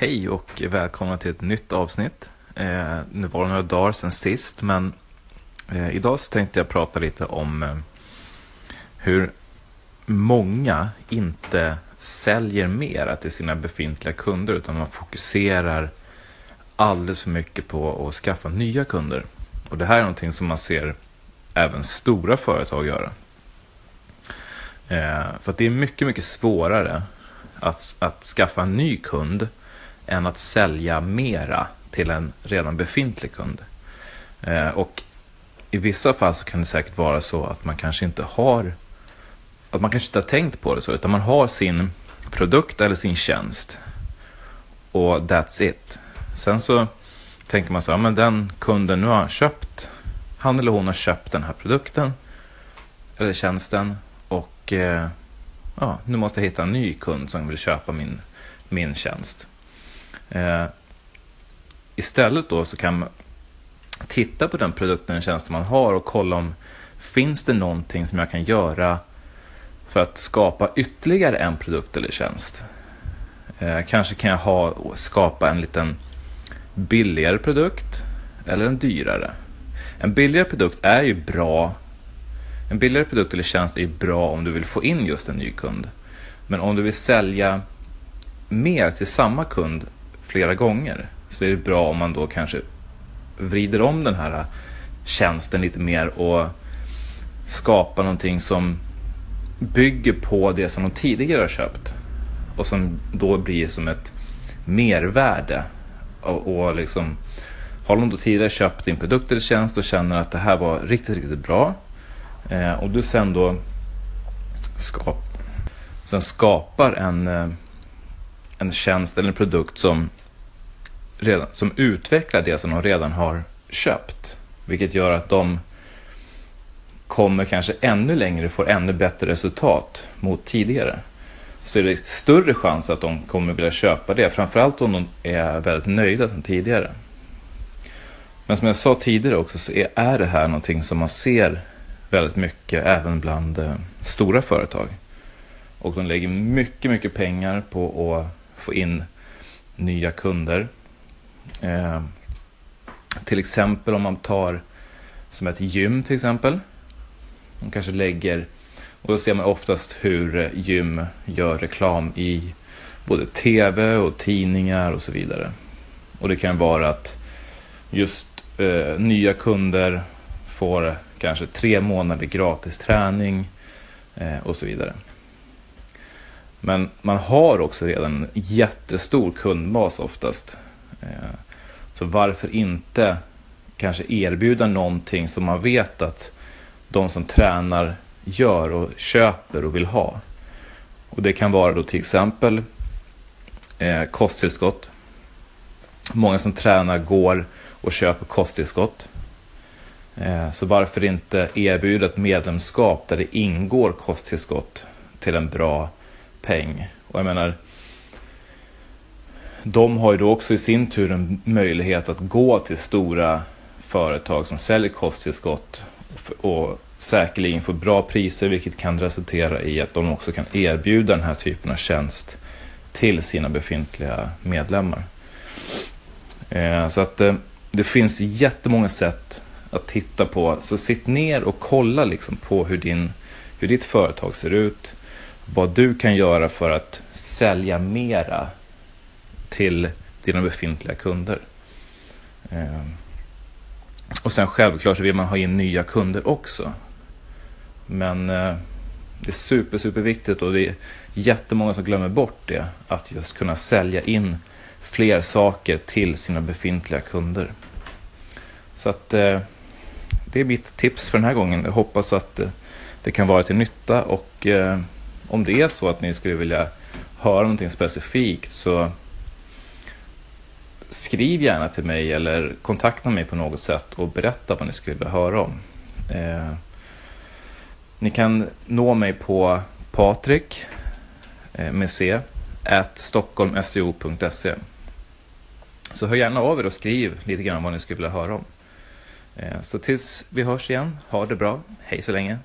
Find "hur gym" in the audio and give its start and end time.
160.00-161.04